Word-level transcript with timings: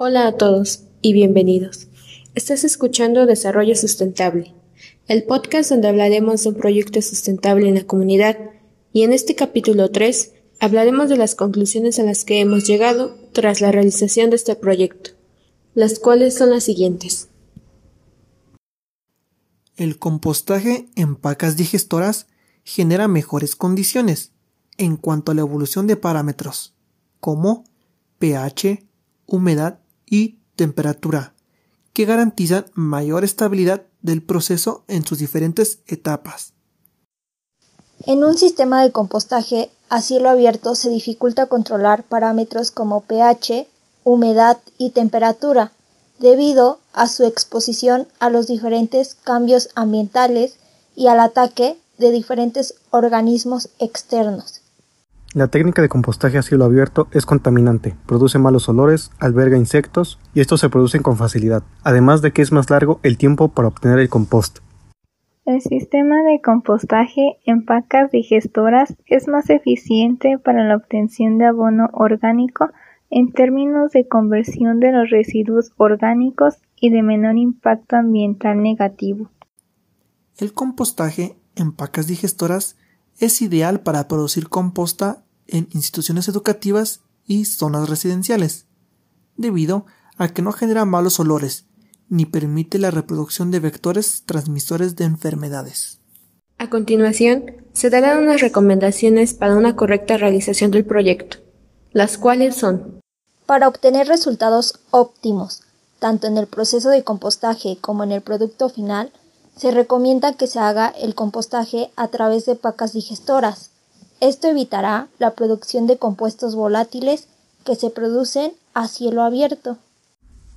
Hola 0.00 0.28
a 0.28 0.36
todos 0.36 0.84
y 1.02 1.12
bienvenidos. 1.12 1.88
Estás 2.36 2.62
escuchando 2.62 3.26
Desarrollo 3.26 3.74
Sustentable, 3.74 4.54
el 5.08 5.24
podcast 5.24 5.70
donde 5.70 5.88
hablaremos 5.88 6.44
de 6.44 6.50
un 6.50 6.54
proyecto 6.54 7.02
sustentable 7.02 7.68
en 7.68 7.74
la 7.74 7.82
comunidad 7.82 8.38
y 8.92 9.02
en 9.02 9.12
este 9.12 9.34
capítulo 9.34 9.90
3 9.90 10.34
hablaremos 10.60 11.08
de 11.08 11.16
las 11.16 11.34
conclusiones 11.34 11.98
a 11.98 12.04
las 12.04 12.24
que 12.24 12.38
hemos 12.38 12.64
llegado 12.64 13.18
tras 13.32 13.60
la 13.60 13.72
realización 13.72 14.30
de 14.30 14.36
este 14.36 14.54
proyecto, 14.54 15.10
las 15.74 15.98
cuales 15.98 16.36
son 16.36 16.50
las 16.50 16.62
siguientes. 16.62 17.28
El 19.74 19.98
compostaje 19.98 20.88
en 20.94 21.16
pacas 21.16 21.56
digestoras 21.56 22.28
genera 22.62 23.08
mejores 23.08 23.56
condiciones 23.56 24.30
en 24.76 24.96
cuanto 24.96 25.32
a 25.32 25.34
la 25.34 25.40
evolución 25.40 25.88
de 25.88 25.96
parámetros, 25.96 26.76
como 27.18 27.64
pH, 28.20 28.86
humedad 29.26 29.80
y 30.10 30.38
temperatura, 30.56 31.34
que 31.92 32.04
garantizan 32.04 32.66
mayor 32.74 33.24
estabilidad 33.24 33.82
del 34.02 34.22
proceso 34.22 34.84
en 34.88 35.04
sus 35.04 35.18
diferentes 35.18 35.80
etapas. 35.86 36.52
En 38.06 38.22
un 38.24 38.38
sistema 38.38 38.82
de 38.82 38.92
compostaje 38.92 39.70
a 39.88 40.00
cielo 40.00 40.28
abierto 40.28 40.74
se 40.74 40.90
dificulta 40.90 41.46
controlar 41.46 42.04
parámetros 42.04 42.70
como 42.70 43.00
pH, 43.00 43.66
humedad 44.04 44.58
y 44.78 44.90
temperatura, 44.90 45.72
debido 46.18 46.78
a 46.92 47.08
su 47.08 47.24
exposición 47.24 48.08
a 48.18 48.30
los 48.30 48.46
diferentes 48.46 49.14
cambios 49.14 49.70
ambientales 49.74 50.56
y 50.94 51.06
al 51.06 51.20
ataque 51.20 51.76
de 51.98 52.10
diferentes 52.10 52.74
organismos 52.90 53.68
externos. 53.78 54.62
La 55.34 55.48
técnica 55.48 55.82
de 55.82 55.90
compostaje 55.90 56.38
a 56.38 56.42
cielo 56.42 56.64
abierto 56.64 57.06
es 57.12 57.26
contaminante, 57.26 57.94
produce 58.06 58.38
malos 58.38 58.66
olores, 58.70 59.10
alberga 59.18 59.58
insectos 59.58 60.18
y 60.32 60.40
estos 60.40 60.60
se 60.60 60.70
producen 60.70 61.02
con 61.02 61.18
facilidad, 61.18 61.62
además 61.84 62.22
de 62.22 62.32
que 62.32 62.40
es 62.40 62.50
más 62.50 62.70
largo 62.70 62.98
el 63.02 63.18
tiempo 63.18 63.48
para 63.48 63.68
obtener 63.68 63.98
el 63.98 64.08
compost. 64.08 64.60
El 65.44 65.60
sistema 65.60 66.22
de 66.22 66.40
compostaje 66.40 67.38
en 67.44 67.66
pacas 67.66 68.10
digestoras 68.10 68.96
es 69.04 69.28
más 69.28 69.50
eficiente 69.50 70.38
para 70.38 70.66
la 70.66 70.76
obtención 70.76 71.36
de 71.36 71.44
abono 71.44 71.90
orgánico 71.92 72.70
en 73.10 73.30
términos 73.32 73.92
de 73.92 74.08
conversión 74.08 74.80
de 74.80 74.92
los 74.92 75.10
residuos 75.10 75.72
orgánicos 75.76 76.56
y 76.80 76.88
de 76.88 77.02
menor 77.02 77.36
impacto 77.36 77.96
ambiental 77.96 78.62
negativo. 78.62 79.30
El 80.38 80.54
compostaje 80.54 81.36
en 81.54 81.72
pacas 81.72 82.06
digestoras 82.06 82.78
es 83.18 83.42
ideal 83.42 83.80
para 83.80 84.08
producir 84.08 84.48
composta 84.48 85.24
en 85.46 85.68
instituciones 85.72 86.28
educativas 86.28 87.00
y 87.26 87.44
zonas 87.44 87.88
residenciales, 87.88 88.66
debido 89.36 89.86
a 90.16 90.28
que 90.28 90.42
no 90.42 90.52
genera 90.52 90.84
malos 90.84 91.20
olores 91.20 91.66
ni 92.08 92.24
permite 92.24 92.78
la 92.78 92.90
reproducción 92.90 93.50
de 93.50 93.60
vectores 93.60 94.22
transmisores 94.24 94.96
de 94.96 95.04
enfermedades. 95.04 96.00
A 96.56 96.70
continuación, 96.70 97.52
se 97.72 97.90
darán 97.90 98.18
unas 98.18 98.40
recomendaciones 98.40 99.34
para 99.34 99.54
una 99.54 99.76
correcta 99.76 100.16
realización 100.16 100.70
del 100.70 100.84
proyecto, 100.84 101.38
las 101.92 102.18
cuales 102.18 102.56
son 102.56 103.00
Para 103.46 103.68
obtener 103.68 104.08
resultados 104.08 104.80
óptimos, 104.90 105.62
tanto 105.98 106.26
en 106.26 106.36
el 106.36 106.46
proceso 106.46 106.90
de 106.90 107.04
compostaje 107.04 107.78
como 107.80 108.04
en 108.04 108.12
el 108.12 108.20
producto 108.20 108.68
final, 108.68 109.12
se 109.58 109.72
recomienda 109.72 110.34
que 110.34 110.46
se 110.46 110.60
haga 110.60 110.88
el 110.88 111.14
compostaje 111.14 111.90
a 111.96 112.08
través 112.08 112.46
de 112.46 112.54
pacas 112.54 112.92
digestoras. 112.92 113.72
Esto 114.20 114.48
evitará 114.48 115.08
la 115.18 115.32
producción 115.32 115.86
de 115.86 115.98
compuestos 115.98 116.54
volátiles 116.54 117.28
que 117.64 117.74
se 117.74 117.90
producen 117.90 118.52
a 118.72 118.86
cielo 118.86 119.22
abierto. 119.22 119.76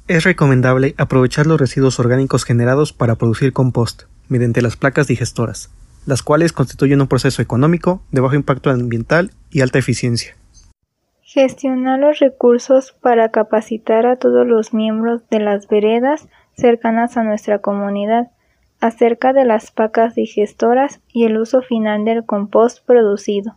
Es 0.07 0.23
recomendable 0.23 0.93
aprovechar 0.97 1.47
los 1.47 1.59
residuos 1.59 1.99
orgánicos 1.99 2.43
generados 2.43 2.93
para 2.93 3.15
producir 3.15 3.53
compost 3.53 4.03
mediante 4.29 4.61
las 4.61 4.77
placas 4.77 5.07
digestoras, 5.07 5.69
las 6.05 6.21
cuales 6.21 6.53
constituyen 6.53 7.01
un 7.01 7.07
proceso 7.07 7.41
económico 7.41 8.01
de 8.11 8.21
bajo 8.21 8.35
impacto 8.35 8.69
ambiental 8.69 9.31
y 9.49 9.61
alta 9.61 9.79
eficiencia. 9.79 10.35
Gestionar 11.21 11.99
los 11.99 12.19
recursos 12.19 12.93
para 13.01 13.29
capacitar 13.29 14.05
a 14.05 14.17
todos 14.17 14.45
los 14.45 14.73
miembros 14.73 15.21
de 15.29 15.39
las 15.39 15.67
veredas 15.67 16.27
cercanas 16.55 17.17
a 17.17 17.23
nuestra 17.23 17.59
comunidad 17.59 18.31
acerca 18.81 19.31
de 19.31 19.45
las 19.45 19.71
pacas 19.71 20.15
digestoras 20.15 20.99
y 21.13 21.25
el 21.25 21.37
uso 21.37 21.61
final 21.61 22.03
del 22.03 22.25
compost 22.25 22.85
producido. 22.85 23.55